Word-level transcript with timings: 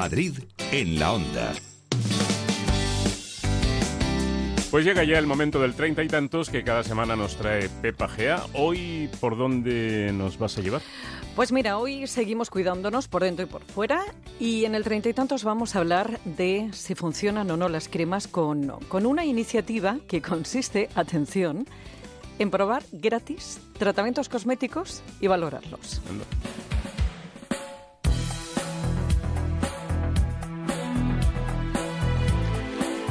Madrid 0.00 0.32
en 0.72 0.98
la 0.98 1.12
onda. 1.12 1.52
Pues 4.70 4.82
llega 4.82 5.04
ya 5.04 5.18
el 5.18 5.26
momento 5.26 5.60
del 5.60 5.74
treinta 5.74 6.02
y 6.02 6.08
tantos 6.08 6.48
que 6.48 6.64
cada 6.64 6.82
semana 6.82 7.16
nos 7.16 7.36
trae 7.36 7.68
Pepa 7.68 8.08
Gea. 8.08 8.42
Hoy, 8.54 9.10
¿por 9.20 9.36
dónde 9.36 10.10
nos 10.14 10.38
vas 10.38 10.56
a 10.56 10.62
llevar? 10.62 10.80
Pues 11.36 11.52
mira, 11.52 11.76
hoy 11.76 12.06
seguimos 12.06 12.48
cuidándonos 12.48 13.08
por 13.08 13.24
dentro 13.24 13.44
y 13.44 13.48
por 13.48 13.62
fuera 13.62 14.02
y 14.38 14.64
en 14.64 14.74
el 14.74 14.84
treinta 14.84 15.10
y 15.10 15.12
tantos 15.12 15.44
vamos 15.44 15.76
a 15.76 15.80
hablar 15.80 16.18
de 16.24 16.70
si 16.72 16.94
funcionan 16.94 17.50
o 17.50 17.58
no 17.58 17.68
las 17.68 17.90
cremas 17.90 18.26
con, 18.26 18.68
con 18.88 19.04
una 19.04 19.26
iniciativa 19.26 19.98
que 20.08 20.22
consiste, 20.22 20.88
atención, 20.94 21.66
en 22.38 22.50
probar 22.50 22.84
gratis 22.90 23.60
tratamientos 23.78 24.30
cosméticos 24.30 25.02
y 25.20 25.26
valorarlos. 25.26 26.00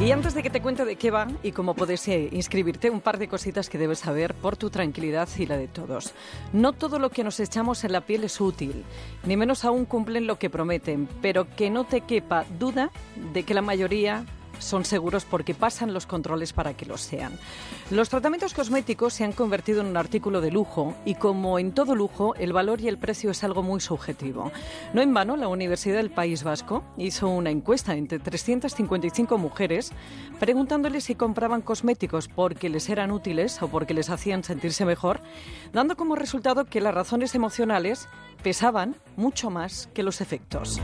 Y 0.01 0.13
antes 0.13 0.33
de 0.33 0.41
que 0.41 0.49
te 0.49 0.61
cuente 0.61 0.85
de 0.85 0.95
qué 0.95 1.11
va 1.11 1.27
y 1.43 1.51
cómo 1.51 1.73
puedes 1.73 2.07
eh, 2.07 2.29
inscribirte, 2.31 2.89
un 2.89 3.01
par 3.01 3.17
de 3.17 3.27
cositas 3.27 3.69
que 3.69 3.77
debes 3.77 3.99
saber 3.99 4.33
por 4.33 4.55
tu 4.55 4.69
tranquilidad 4.69 5.27
y 5.37 5.45
la 5.45 5.57
de 5.57 5.67
todos. 5.67 6.13
No 6.53 6.71
todo 6.71 6.99
lo 6.99 7.09
que 7.09 7.25
nos 7.25 7.37
echamos 7.41 7.83
en 7.83 7.91
la 7.91 7.99
piel 7.99 8.23
es 8.23 8.39
útil, 8.39 8.85
ni 9.25 9.35
menos 9.35 9.65
aún 9.65 9.83
cumplen 9.83 10.25
lo 10.25 10.39
que 10.39 10.49
prometen, 10.49 11.09
pero 11.21 11.53
que 11.53 11.69
no 11.69 11.83
te 11.83 11.99
quepa 11.99 12.45
duda 12.57 12.91
de 13.33 13.43
que 13.43 13.53
la 13.53 13.61
mayoría 13.61 14.23
son 14.59 14.85
seguros 14.85 15.25
porque 15.25 15.53
pasan 15.55 15.93
los 15.93 16.05
controles 16.05 16.53
para 16.53 16.75
que 16.75 16.85
lo 16.85 16.97
sean. 16.97 17.33
Los 17.89 18.09
tratamientos 18.09 18.53
cosméticos 18.53 19.13
se 19.13 19.23
han 19.23 19.31
convertido 19.31 19.81
en 19.81 19.87
un 19.87 19.97
artículo 19.97 20.41
de 20.41 20.51
lujo 20.51 20.95
y 21.05 21.15
como 21.15 21.59
en 21.59 21.71
todo 21.71 21.95
lujo, 21.95 22.35
el 22.35 22.53
valor 22.53 22.81
y 22.81 22.87
el 22.87 22.97
precio 22.97 23.31
es 23.31 23.43
algo 23.43 23.63
muy 23.63 23.79
subjetivo. 23.79 24.51
No 24.93 25.01
en 25.01 25.13
vano, 25.13 25.35
la 25.35 25.47
Universidad 25.47 25.97
del 25.97 26.11
País 26.11 26.43
Vasco 26.43 26.83
hizo 26.97 27.27
una 27.27 27.49
encuesta 27.49 27.95
entre 27.95 28.19
355 28.19 29.37
mujeres 29.37 29.91
preguntándoles 30.39 31.05
si 31.05 31.15
compraban 31.15 31.61
cosméticos 31.61 32.27
porque 32.27 32.69
les 32.69 32.89
eran 32.89 33.11
útiles 33.11 33.61
o 33.61 33.67
porque 33.67 33.93
les 33.93 34.09
hacían 34.09 34.43
sentirse 34.43 34.85
mejor, 34.85 35.21
dando 35.73 35.95
como 35.95 36.15
resultado 36.15 36.65
que 36.65 36.81
las 36.81 36.93
razones 36.93 37.35
emocionales 37.35 38.07
pesaban 38.43 38.95
mucho 39.15 39.49
más 39.49 39.89
que 39.93 40.03
los 40.03 40.21
efectos. 40.21 40.79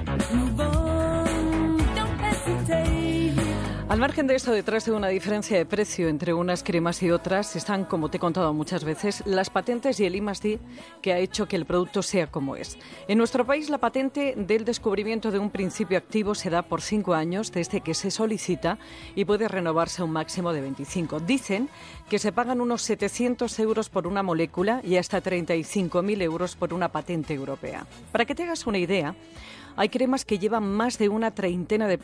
Al 3.88 4.00
margen 4.00 4.25
de 4.25 4.33
esto, 4.33 4.52
detrás 4.52 4.86
de 4.86 4.94
una 4.94 5.09
diferencia 5.09 5.55
de 5.55 5.66
precio 5.66 6.08
entre 6.08 6.33
unas 6.33 6.64
cremas 6.64 7.03
y 7.03 7.11
otras, 7.11 7.55
están, 7.55 7.86
como 7.86 8.09
te 8.09 8.17
he 8.17 8.19
contado 8.19 8.52
muchas 8.52 8.83
veces, 8.83 9.22
las 9.27 9.52
patentes 9.52 10.00
y 10.00 10.05
el 10.05 10.16
I+D 10.16 10.59
que 11.03 11.14
ha 11.14 11.19
hecho 11.19 11.47
que 11.47 11.55
el 11.55 11.66
producto 11.66 12.02
sea 12.02 12.25
como 12.25 12.55
es. 12.55 12.80
En 13.08 13.19
nuestro 13.19 13.45
país, 13.45 13.69
la 13.69 13.77
patente 13.77 14.33
del 14.36 14.66
descubrimiento 14.66 15.30
de 15.30 15.38
un 15.38 15.52
principio 15.52 16.00
activo 16.00 16.33
se 16.33 16.50
da 16.50 16.64
por 16.64 16.81
cinco 16.81 17.14
años 17.14 17.52
desde 17.52 17.81
que 17.81 17.94
se 17.94 18.09
solicita 18.09 18.80
y 19.14 19.23
puede 19.23 19.47
renovarse 19.47 20.02
un 20.02 20.11
máximo 20.11 20.52
de 20.52 20.61
25. 20.61 21.20
Dicen 21.20 21.70
que 22.09 22.17
se 22.17 22.31
pagan 22.31 22.61
unos 22.61 22.81
700 22.81 23.59
euros 23.59 23.89
por 23.89 24.08
una 24.08 24.23
molécula 24.23 24.81
y 24.83 24.97
hasta 24.97 25.22
35.000 25.22 26.23
euros 26.23 26.55
por 26.55 26.73
una 26.73 26.92
patente 26.92 27.36
europea. 27.36 27.86
Para 28.11 28.25
que 28.25 28.33
te 28.33 28.44
hagas 28.44 28.66
una 28.66 28.80
idea, 28.80 29.16
hay 29.76 29.90
cremas 29.90 30.26
que 30.26 30.40
llevan 30.40 30.72
más 30.72 30.98
de 30.98 31.09
una 31.09 31.31
treintena 31.31 31.88
de, 31.88 31.98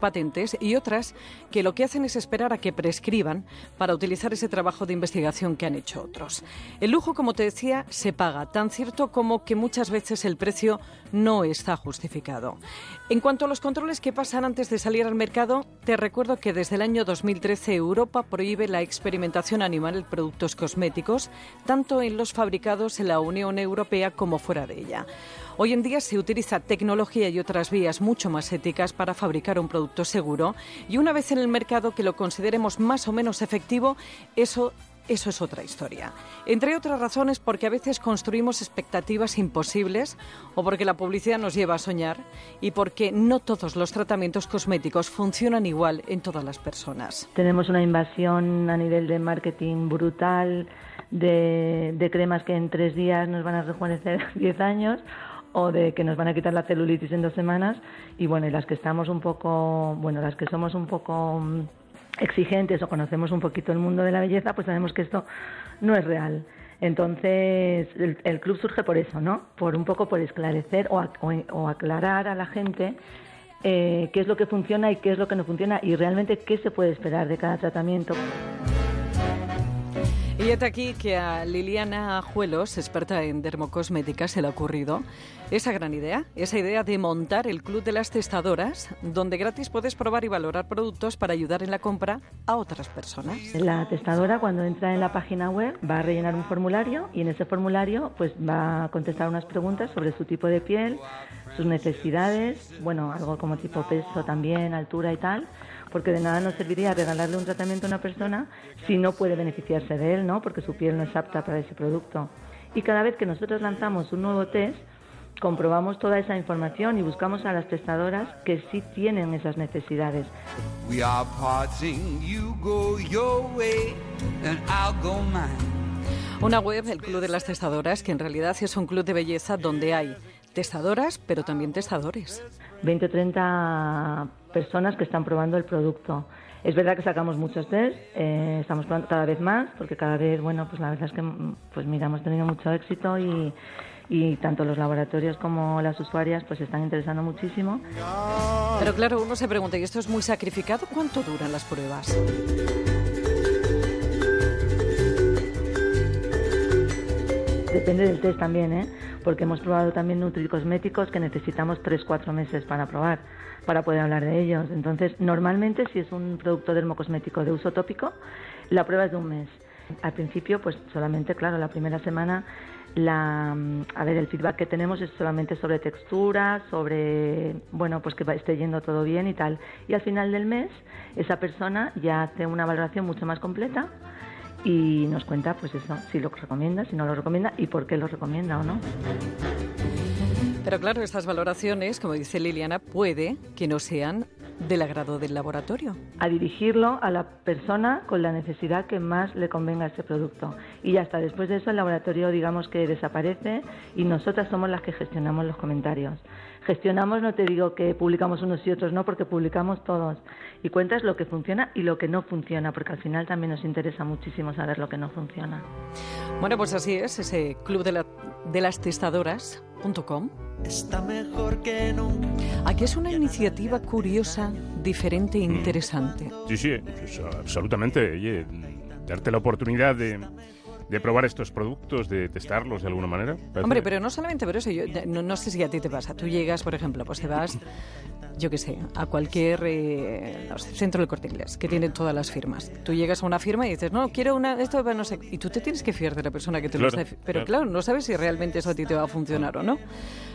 patentes 0.00 0.56
y 0.60 0.74
otras 0.74 1.14
que 1.50 1.62
lo 1.62 1.74
que 1.74 1.84
hacen 1.84 2.04
es 2.04 2.16
esperar 2.16 2.52
a 2.52 2.58
que 2.58 2.72
prescriban 2.72 3.44
para 3.78 3.94
utilizar 3.94 4.32
ese 4.32 4.48
trabajo 4.48 4.86
de 4.86 4.92
investigación 4.92 5.56
que 5.56 5.66
han 5.66 5.74
hecho 5.74 6.02
otros. 6.02 6.42
El 6.80 6.90
lujo, 6.90 7.14
como 7.14 7.34
te 7.34 7.44
decía, 7.44 7.86
se 7.88 8.12
paga, 8.12 8.50
tan 8.50 8.70
cierto 8.70 9.12
como 9.12 9.44
que 9.44 9.54
muchas 9.54 9.90
veces 9.90 10.24
el 10.24 10.36
precio 10.36 10.80
no 11.12 11.44
está 11.44 11.76
justificado. 11.76 12.56
En 13.08 13.20
cuanto 13.20 13.44
a 13.44 13.48
los 13.48 13.60
controles 13.60 14.00
que 14.00 14.12
pasan 14.12 14.44
antes 14.44 14.70
de 14.70 14.78
salir 14.78 15.06
al 15.06 15.14
mercado, 15.14 15.66
te 15.84 15.96
recuerdo 15.96 16.38
que 16.38 16.52
desde 16.52 16.76
el 16.76 16.82
año 16.82 17.04
2013 17.04 17.74
Europa 17.74 18.22
prohíbe 18.22 18.66
la 18.68 18.82
experimentación 18.82 19.62
animal 19.62 19.96
en 19.96 20.04
productos 20.04 20.56
cosméticos, 20.56 21.30
tanto 21.66 22.02
en 22.02 22.16
los 22.16 22.32
fabricados 22.32 23.00
en 23.00 23.08
la 23.08 23.20
Unión 23.20 23.58
Europea 23.58 24.10
como 24.10 24.38
fuera 24.38 24.66
de 24.66 24.80
ella. 24.80 25.06
Hoy 25.56 25.72
en 25.72 25.82
día 25.82 26.00
se 26.00 26.18
utiliza 26.18 26.58
tecnología 26.58 27.03
y 27.14 27.38
otras 27.38 27.70
vías 27.70 28.00
mucho 28.00 28.30
más 28.30 28.52
éticas 28.52 28.92
para 28.92 29.14
fabricar 29.14 29.58
un 29.58 29.68
producto 29.68 30.04
seguro 30.04 30.54
y 30.88 30.96
una 30.96 31.12
vez 31.12 31.32
en 31.32 31.38
el 31.38 31.48
mercado 31.48 31.94
que 31.94 32.02
lo 32.02 32.16
consideremos 32.16 32.80
más 32.80 33.06
o 33.08 33.12
menos 33.12 33.42
efectivo, 33.42 33.96
eso 34.36 34.72
eso 35.06 35.28
es 35.28 35.42
otra 35.42 35.62
historia. 35.62 36.12
Entre 36.46 36.74
otras 36.74 36.98
razones 36.98 37.38
porque 37.38 37.66
a 37.66 37.70
veces 37.70 38.00
construimos 38.00 38.62
expectativas 38.62 39.36
imposibles 39.36 40.16
o 40.54 40.64
porque 40.64 40.86
la 40.86 40.96
publicidad 40.96 41.38
nos 41.38 41.52
lleva 41.52 41.74
a 41.74 41.78
soñar 41.78 42.16
y 42.62 42.70
porque 42.70 43.12
no 43.12 43.38
todos 43.38 43.76
los 43.76 43.92
tratamientos 43.92 44.46
cosméticos 44.46 45.10
funcionan 45.10 45.66
igual 45.66 46.02
en 46.08 46.22
todas 46.22 46.42
las 46.42 46.58
personas. 46.58 47.28
Tenemos 47.34 47.68
una 47.68 47.82
invasión 47.82 48.70
a 48.70 48.78
nivel 48.78 49.06
de 49.06 49.18
marketing 49.18 49.90
brutal 49.90 50.68
de, 51.10 52.08
cremas 52.10 52.42
que 52.44 52.56
en 52.56 52.70
tres 52.70 52.94
días 52.94 53.28
nos 53.28 53.44
van 53.44 53.56
a 53.56 53.62
rejuvenecer 53.62 54.20
10 54.34 54.60
años 54.60 55.00
o 55.54 55.72
de 55.72 55.94
que 55.94 56.04
nos 56.04 56.16
van 56.16 56.28
a 56.28 56.34
quitar 56.34 56.52
la 56.52 56.64
celulitis 56.64 57.12
en 57.12 57.22
dos 57.22 57.32
semanas 57.32 57.78
y 58.18 58.26
bueno, 58.26 58.46
y 58.46 58.50
las 58.50 58.66
que 58.66 58.74
estamos 58.74 59.08
un 59.08 59.20
poco, 59.20 59.96
bueno, 60.00 60.20
las 60.20 60.36
que 60.36 60.46
somos 60.46 60.74
un 60.74 60.86
poco 60.86 61.40
mm, 61.40 61.60
exigentes 62.20 62.82
o 62.82 62.88
conocemos 62.88 63.30
un 63.30 63.40
poquito 63.40 63.72
el 63.72 63.78
mundo 63.78 64.02
de 64.02 64.12
la 64.12 64.20
belleza, 64.20 64.52
pues 64.52 64.66
sabemos 64.66 64.92
que 64.92 65.02
esto 65.02 65.24
no 65.80 65.94
es 65.96 66.04
real. 66.04 66.44
Entonces, 66.80 67.88
el, 67.96 68.40
club 68.40 68.58
surge 68.58 68.82
por 68.82 68.98
eso, 68.98 69.20
¿no? 69.20 69.42
Por 69.56 69.76
un 69.76 69.84
poco 69.84 70.08
por 70.08 70.20
esclarecer 70.20 70.88
o, 70.90 71.02
o, 71.52 71.68
aclarar 71.68 72.26
a 72.26 72.34
la 72.34 72.46
gente 72.46 72.94
eh, 73.62 74.10
qué 74.12 74.20
es 74.20 74.26
lo 74.26 74.36
que 74.36 74.46
funciona 74.46 74.90
y 74.90 74.96
qué 74.96 75.12
es 75.12 75.18
lo 75.18 75.28
que 75.28 75.36
no 75.36 75.44
funciona 75.44 75.78
y 75.82 75.94
realmente 75.94 76.38
qué 76.38 76.58
se 76.58 76.70
puede 76.70 76.90
esperar 76.90 77.28
de 77.28 77.38
cada 77.38 77.58
tratamiento. 77.58 78.14
Y 80.44 80.50
está 80.50 80.66
aquí 80.66 80.92
que 80.92 81.16
a 81.16 81.46
Liliana 81.46 82.20
Juelos, 82.20 82.76
experta 82.76 83.22
en 83.22 83.40
dermocosmética, 83.40 84.28
se 84.28 84.42
le 84.42 84.48
ha 84.48 84.50
ocurrido 84.50 85.02
esa 85.50 85.72
gran 85.72 85.94
idea, 85.94 86.26
esa 86.36 86.58
idea 86.58 86.84
de 86.84 86.98
montar 86.98 87.46
el 87.46 87.62
Club 87.62 87.82
de 87.82 87.92
las 87.92 88.10
Testadoras, 88.10 88.94
donde 89.00 89.38
gratis 89.38 89.70
puedes 89.70 89.94
probar 89.94 90.22
y 90.22 90.28
valorar 90.28 90.68
productos 90.68 91.16
para 91.16 91.32
ayudar 91.32 91.62
en 91.62 91.70
la 91.70 91.78
compra 91.78 92.20
a 92.46 92.56
otras 92.56 92.90
personas. 92.90 93.38
La 93.54 93.88
testadora 93.88 94.38
cuando 94.38 94.64
entra 94.64 94.92
en 94.92 95.00
la 95.00 95.14
página 95.14 95.48
web 95.48 95.78
va 95.88 96.00
a 96.00 96.02
rellenar 96.02 96.34
un 96.34 96.44
formulario 96.44 97.08
y 97.14 97.22
en 97.22 97.28
ese 97.28 97.46
formulario 97.46 98.12
pues 98.18 98.32
va 98.32 98.84
a 98.84 98.88
contestar 98.90 99.30
unas 99.30 99.46
preguntas 99.46 99.92
sobre 99.94 100.12
su 100.12 100.26
tipo 100.26 100.46
de 100.46 100.60
piel, 100.60 101.00
sus 101.56 101.66
necesidades, 101.66 102.72
bueno, 102.82 103.12
algo 103.12 103.38
como 103.38 103.56
tipo 103.56 103.86
peso 103.88 104.24
también, 104.24 104.74
altura 104.74 105.12
y 105.12 105.16
tal 105.16 105.48
porque 105.94 106.10
de 106.10 106.18
nada 106.18 106.40
nos 106.40 106.54
serviría 106.54 106.92
regalarle 106.92 107.36
un 107.36 107.44
tratamiento 107.44 107.86
a 107.86 107.90
una 107.90 108.00
persona 108.00 108.48
si 108.84 108.98
no 108.98 109.12
puede 109.12 109.36
beneficiarse 109.36 109.96
de 109.96 110.14
él, 110.14 110.26
¿no? 110.26 110.42
Porque 110.42 110.60
su 110.60 110.74
piel 110.74 110.96
no 110.96 111.04
es 111.04 111.14
apta 111.14 111.44
para 111.44 111.60
ese 111.60 111.72
producto. 111.72 112.28
Y 112.74 112.82
cada 112.82 113.04
vez 113.04 113.14
que 113.14 113.26
nosotros 113.26 113.62
lanzamos 113.62 114.12
un 114.12 114.22
nuevo 114.22 114.48
test, 114.48 114.76
comprobamos 115.40 116.00
toda 116.00 116.18
esa 116.18 116.36
información 116.36 116.98
y 116.98 117.02
buscamos 117.02 117.44
a 117.44 117.52
las 117.52 117.68
testadoras 117.68 118.28
que 118.44 118.60
sí 118.72 118.82
tienen 118.96 119.34
esas 119.34 119.56
necesidades. 119.56 120.26
Una 126.40 126.58
web, 126.58 126.88
el 126.88 127.00
Club 127.00 127.20
de 127.20 127.28
las 127.28 127.44
Testadoras, 127.44 128.02
que 128.02 128.10
en 128.10 128.18
realidad 128.18 128.56
es 128.60 128.76
un 128.76 128.88
club 128.88 129.04
de 129.04 129.12
belleza 129.12 129.56
donde 129.56 129.94
hay 129.94 130.16
testadoras, 130.54 131.18
pero 131.18 131.42
también 131.42 131.72
testadores. 131.72 132.42
20 132.82 133.06
o 133.06 133.10
30 133.10 134.28
personas 134.52 134.96
que 134.96 135.04
están 135.04 135.24
probando 135.24 135.56
el 135.56 135.64
producto. 135.64 136.26
Es 136.62 136.74
verdad 136.74 136.96
que 136.96 137.02
sacamos 137.02 137.36
muchos 137.36 137.68
test, 137.68 137.96
eh, 138.14 138.58
estamos 138.60 138.86
probando 138.86 139.08
cada 139.08 139.26
vez 139.26 139.38
más, 139.38 139.68
porque 139.76 139.96
cada 139.96 140.16
vez, 140.16 140.40
bueno, 140.40 140.66
pues 140.68 140.80
la 140.80 140.90
verdad 140.90 141.06
es 141.06 141.12
que, 141.12 141.22
pues 141.74 141.86
mira, 141.86 142.06
hemos 142.06 142.22
tenido 142.22 142.46
mucho 142.46 142.72
éxito 142.72 143.18
y, 143.18 143.52
y 144.08 144.36
tanto 144.36 144.64
los 144.64 144.78
laboratorios 144.78 145.36
como 145.36 145.82
las 145.82 145.98
usuarias 146.00 146.42
pues 146.44 146.58
se 146.58 146.64
están 146.64 146.82
interesando 146.82 147.22
muchísimo. 147.22 147.80
Pero 148.78 148.94
claro, 148.94 149.22
uno 149.22 149.36
se 149.36 149.46
pregunta, 149.46 149.76
¿y 149.76 149.82
esto 149.82 149.98
es 149.98 150.08
muy 150.08 150.22
sacrificado? 150.22 150.86
¿Cuánto 150.92 151.22
duran 151.22 151.52
las 151.52 151.64
pruebas? 151.64 152.16
Depende 157.74 158.06
del 158.06 158.20
test 158.20 158.38
también, 158.38 158.72
¿eh? 158.72 158.86
Porque 159.24 159.44
hemos 159.44 159.60
probado 159.60 159.92
también 159.92 160.20
nutricosméticos 160.20 161.10
que 161.10 161.18
necesitamos 161.18 161.82
3-4 161.82 162.30
meses 162.32 162.64
para 162.64 162.86
probar, 162.86 163.18
para 163.66 163.82
poder 163.82 164.00
hablar 164.00 164.22
de 164.24 164.40
ellos. 164.40 164.66
Entonces, 164.70 165.18
normalmente 165.18 165.86
si 165.92 165.98
es 165.98 166.12
un 166.12 166.38
producto 166.40 166.74
dermocosmético 166.74 167.44
de 167.44 167.52
uso 167.52 167.72
tópico, 167.72 168.12
la 168.70 168.84
prueba 168.84 169.06
es 169.06 169.10
de 169.10 169.16
un 169.16 169.28
mes. 169.28 169.48
Al 170.02 170.12
principio, 170.12 170.60
pues 170.60 170.78
solamente, 170.92 171.34
claro, 171.34 171.58
la 171.58 171.68
primera 171.68 171.98
semana, 171.98 172.44
la, 172.94 173.52
a 173.94 174.04
ver, 174.04 174.16
el 174.16 174.28
feedback 174.28 174.56
que 174.56 174.66
tenemos 174.66 175.00
es 175.00 175.10
solamente 175.18 175.56
sobre 175.56 175.78
textura, 175.78 176.62
sobre, 176.70 177.56
bueno, 177.72 178.00
pues 178.00 178.14
que 178.14 178.24
esté 178.32 178.56
yendo 178.56 178.80
todo 178.82 179.02
bien 179.02 179.26
y 179.26 179.34
tal. 179.34 179.58
Y 179.88 179.94
al 179.94 180.00
final 180.00 180.32
del 180.32 180.46
mes, 180.46 180.70
esa 181.16 181.40
persona 181.40 181.92
ya 181.96 182.22
hace 182.22 182.46
una 182.46 182.66
valoración 182.66 183.04
mucho 183.04 183.26
más 183.26 183.40
completa 183.40 183.88
y 184.64 185.06
nos 185.08 185.24
cuenta 185.24 185.54
pues 185.54 185.74
eso, 185.74 185.96
si 186.10 186.18
lo 186.18 186.30
recomienda, 186.30 186.84
si 186.86 186.96
no 186.96 187.06
lo 187.06 187.14
recomienda 187.14 187.52
y 187.56 187.66
por 187.66 187.86
qué 187.86 187.96
lo 187.96 188.08
recomienda 188.08 188.58
o 188.58 188.64
no. 188.64 188.80
Pero 190.64 190.80
claro, 190.80 191.02
estas 191.02 191.26
valoraciones, 191.26 192.00
como 192.00 192.14
dice 192.14 192.40
Liliana, 192.40 192.78
puede 192.78 193.36
que 193.54 193.68
no 193.68 193.78
sean 193.78 194.26
del 194.68 194.82
agrado 194.82 195.18
del 195.18 195.34
laboratorio. 195.34 195.96
A 196.18 196.28
dirigirlo 196.28 196.98
a 197.02 197.10
la 197.10 197.24
persona 197.44 198.02
con 198.06 198.22
la 198.22 198.32
necesidad 198.32 198.86
que 198.86 199.00
más 199.00 199.34
le 199.34 199.48
convenga 199.48 199.86
ese 199.86 200.02
producto. 200.02 200.54
Y 200.82 200.92
ya 200.92 201.02
está, 201.02 201.18
después 201.18 201.48
de 201.48 201.56
eso 201.56 201.70
el 201.70 201.76
laboratorio 201.76 202.30
digamos 202.30 202.68
que 202.68 202.86
desaparece 202.86 203.62
y 203.96 204.04
nosotras 204.04 204.48
somos 204.50 204.70
las 204.70 204.80
que 204.82 204.92
gestionamos 204.92 205.44
los 205.44 205.56
comentarios. 205.56 206.18
Gestionamos, 206.66 207.20
no 207.20 207.34
te 207.34 207.44
digo 207.44 207.74
que 207.74 207.94
publicamos 207.94 208.42
unos 208.42 208.66
y 208.66 208.70
otros, 208.70 208.92
no, 208.92 209.04
porque 209.04 209.24
publicamos 209.24 209.82
todos. 209.84 210.16
Y 210.62 210.70
cuentas 210.70 211.02
lo 211.02 211.14
que 211.16 211.26
funciona 211.26 211.70
y 211.74 211.82
lo 211.82 211.98
que 211.98 212.08
no 212.08 212.22
funciona, 212.22 212.72
porque 212.72 212.92
al 212.92 212.98
final 212.98 213.26
también 213.26 213.50
nos 213.50 213.64
interesa 213.64 214.04
muchísimo 214.04 214.54
saber 214.54 214.78
lo 214.78 214.88
que 214.88 214.96
no 214.96 215.10
funciona. 215.10 215.62
Bueno, 216.40 216.56
pues 216.56 216.72
así 216.72 216.94
es, 216.94 217.18
ese 217.18 217.56
club 217.64 217.82
de, 217.82 217.92
la, 217.92 218.06
de 218.50 218.60
las 218.62 218.80
testadoras.com 218.80 220.30
está 220.64 221.02
mejor 221.02 221.60
que 221.60 221.92
nunca. 221.92 222.28
Aquí 222.64 222.84
es 222.84 222.96
una 222.96 223.12
iniciativa 223.12 223.80
curiosa, 223.80 224.52
diferente 224.82 225.38
e 225.38 225.42
interesante. 225.42 226.30
Sí, 226.48 226.56
sí, 226.56 226.78
pues, 226.78 227.20
absolutamente. 227.38 228.12
Oye, 228.12 228.46
darte 229.06 229.30
la 229.30 229.38
oportunidad 229.38 229.94
de, 229.96 230.18
de 230.88 231.00
probar 231.00 231.24
estos 231.24 231.50
productos, 231.50 232.08
de 232.08 232.28
testarlos 232.28 232.82
de 232.82 232.88
alguna 232.88 233.06
manera. 233.06 233.36
Parece- 233.36 233.60
Hombre, 233.60 233.82
pero 233.82 234.00
no 234.00 234.10
solamente 234.10 234.44
por 234.46 234.56
eso, 234.56 234.70
yo 234.70 234.84
no, 235.06 235.22
no 235.22 235.36
sé 235.36 235.50
si 235.50 235.62
a 235.62 235.68
ti 235.68 235.80
te 235.80 235.90
pasa. 235.90 236.14
Tú 236.14 236.26
llegas, 236.28 236.62
por 236.62 236.74
ejemplo, 236.74 237.04
pues 237.04 237.20
te 237.20 237.26
vas, 237.26 237.58
yo 238.38 238.50
qué 238.50 238.58
sé, 238.58 238.78
a 238.94 239.06
cualquier 239.06 239.62
eh, 239.64 240.46
no 240.48 240.58
sé, 240.58 240.74
centro 240.74 241.00
del 241.00 241.08
corte 241.08 241.28
inglés, 241.28 241.56
que 241.56 241.68
tiene 241.68 241.88
todas 241.90 242.14
las 242.14 242.30
firmas. 242.30 242.70
Tú 242.82 242.92
llegas 242.92 243.22
a 243.22 243.26
una 243.26 243.38
firma 243.38 243.66
y 243.66 243.70
dices, 243.70 243.92
no, 243.92 244.08
quiero 244.10 244.34
una, 244.36 244.60
esto 244.60 244.82
va 244.84 244.94
no 244.94 245.04
sé, 245.04 245.18
y 245.30 245.38
tú 245.38 245.50
te 245.50 245.60
tienes 245.60 245.82
que 245.82 245.92
fiar 245.92 246.14
de 246.14 246.22
la 246.22 246.30
persona 246.30 246.60
que 246.60 246.68
te 246.68 246.78
lo 246.78 246.88
está. 246.88 247.04
Pero 247.04 247.16
claro. 247.24 247.44
claro, 247.46 247.64
no 247.66 247.82
sabes 247.82 248.04
si 248.04 248.16
realmente 248.16 248.58
eso 248.58 248.70
a 248.70 248.74
ti 248.74 248.84
te 248.84 248.94
va 248.94 249.04
a 249.04 249.08
funcionar 249.08 249.56
o 249.56 249.62
no. 249.62 249.78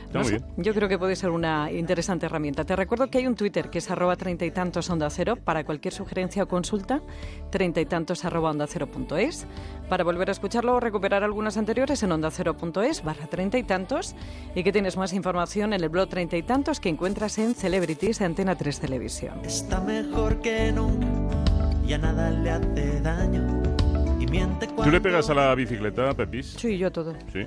Está 0.10 0.20
No 0.20 0.24
muy 0.24 0.34
sé, 0.34 0.40
bien. 0.40 0.64
Yo 0.66 0.74
creo 0.74 0.90
que 0.90 0.98
puede 0.98 1.16
ser 1.16 1.30
una 1.30 1.72
interesante 1.72 2.26
herramienta. 2.26 2.66
Te 2.66 2.76
recuerdo 2.76 3.12
que 3.12 3.20
hay 3.20 3.28
un 3.28 3.36
Twitter 3.36 3.70
que 3.70 3.78
es 3.78 3.92
arroba 3.92 4.16
treinta 4.16 4.44
y 4.44 4.50
tantos 4.50 4.90
onda 4.90 5.08
cero 5.12 5.36
para 5.36 5.64
cualquier 5.64 5.94
sugerencia 5.94 6.42
o 6.44 6.48
consulta, 6.48 7.02
treinta 7.52 7.80
y 7.80 7.86
tantos 7.86 8.26
arroba 8.26 8.50
onda 8.50 8.66
cero 8.68 8.88
punto 8.88 9.18
es. 9.18 9.46
Para 9.88 10.04
volver 10.04 10.30
a 10.30 10.32
escucharlo 10.32 10.74
o 10.76 10.80
recuperar 10.80 11.24
algunas 11.24 11.58
anteriores 11.58 12.02
en 12.02 12.12
onda 12.12 12.32
cero 12.32 12.58
punto 12.58 12.82
es 12.82 13.04
barra 13.04 13.28
treinta 13.28 13.60
y 13.60 13.64
tantos 13.64 14.16
y 14.56 14.64
que 14.64 14.72
tienes 14.72 14.98
más 14.98 15.14
información 15.14 15.74
en 15.74 15.84
el 15.84 15.90
blog 15.90 16.10
treinta 16.10 16.38
y 16.38 16.42
tantos 16.42 16.80
que 16.80 16.90
encuentras 16.90 17.38
en 17.38 17.54
Celebrities 17.54 18.18
de 18.18 18.26
Antena 18.26 18.56
3 18.56 18.80
Televisión. 18.80 19.40
Está 19.44 19.80
mejor 19.80 20.40
que 20.42 20.72
nunca. 20.72 21.06
Ya 21.86 22.00
nada 22.00 22.32
le 22.32 22.50
hace 22.50 23.00
daño. 23.02 23.62
Y 24.20 24.26
miente 24.26 24.66
cuando. 24.66 24.86
¿Tú 24.86 24.90
le 24.92 25.02
pegas 25.02 25.30
a 25.30 25.36
la 25.36 25.54
bicicleta, 25.54 26.16
Pepis? 26.16 26.56
Sí, 26.58 26.80
yo 26.80 26.92
todo. 26.92 27.14
Sí. 27.32 27.46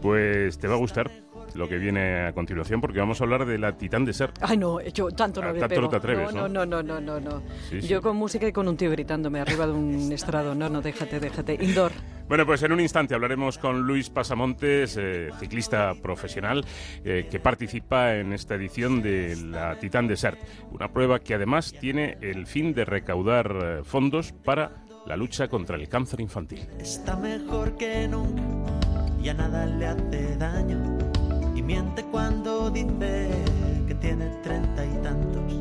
Pues 0.00 0.58
te 0.58 0.68
va 0.68 0.74
a 0.74 0.78
gustar 0.78 1.10
lo 1.58 1.68
que 1.68 1.76
viene 1.76 2.26
a 2.28 2.32
continuación 2.32 2.80
porque 2.80 3.00
vamos 3.00 3.20
a 3.20 3.24
hablar 3.24 3.44
de 3.44 3.58
la 3.58 3.76
Titán 3.76 4.04
Desert. 4.04 4.36
Ay, 4.40 4.56
no, 4.56 4.80
yo 4.80 5.10
tanto 5.10 5.42
no 5.42 5.48
Ah, 5.48 5.52
me 5.52 5.58
tanto 5.60 5.74
pego. 5.74 5.82
no 5.82 5.88
te 5.90 5.96
atreves, 5.96 6.32
no, 6.34 6.48
¿no? 6.48 6.64
no, 6.64 6.82
no, 6.82 6.82
no, 6.82 7.00
no, 7.00 7.20
no. 7.20 7.42
Sí, 7.68 7.82
sí. 7.82 7.88
Yo 7.88 8.00
con 8.00 8.16
música 8.16 8.46
y 8.48 8.52
con 8.52 8.68
un 8.68 8.76
tío 8.76 8.90
gritándome 8.90 9.40
arriba 9.40 9.66
de 9.66 9.72
un 9.72 10.10
estrado. 10.12 10.54
No, 10.54 10.68
no, 10.68 10.80
déjate, 10.80 11.20
déjate. 11.20 11.54
Indoor. 11.60 11.92
Bueno, 12.28 12.44
pues 12.44 12.62
en 12.62 12.72
un 12.72 12.80
instante 12.80 13.14
hablaremos 13.14 13.56
con 13.56 13.80
Luis 13.80 14.10
Pasamontes, 14.10 14.96
eh, 15.00 15.30
ciclista 15.40 15.94
profesional, 16.00 16.62
eh, 17.02 17.26
que 17.30 17.40
participa 17.40 18.14
en 18.16 18.34
esta 18.34 18.54
edición 18.54 19.00
de 19.00 19.34
la 19.46 19.76
Titán 19.78 20.06
Desert, 20.06 20.38
una 20.70 20.88
prueba 20.92 21.20
que 21.20 21.32
además 21.34 21.72
tiene 21.80 22.18
el 22.20 22.46
fin 22.46 22.74
de 22.74 22.84
recaudar 22.84 23.56
eh, 23.62 23.80
fondos 23.82 24.32
para 24.32 24.84
la 25.06 25.16
lucha 25.16 25.48
contra 25.48 25.76
el 25.76 25.88
cáncer 25.88 26.20
infantil. 26.20 26.68
Está 26.78 27.16
mejor 27.16 27.78
que 27.78 28.06
nunca. 28.06 28.42
Ya 29.22 29.32
nada 29.32 29.64
le 29.64 29.86
hace 29.86 30.36
daño 30.36 30.97
miente 31.68 32.02
cuando 32.04 32.70
dice 32.70 33.28
que 33.86 33.94
tiene 33.96 34.24
treinta 34.42 34.86
y 34.86 35.02
tantos. 35.02 35.52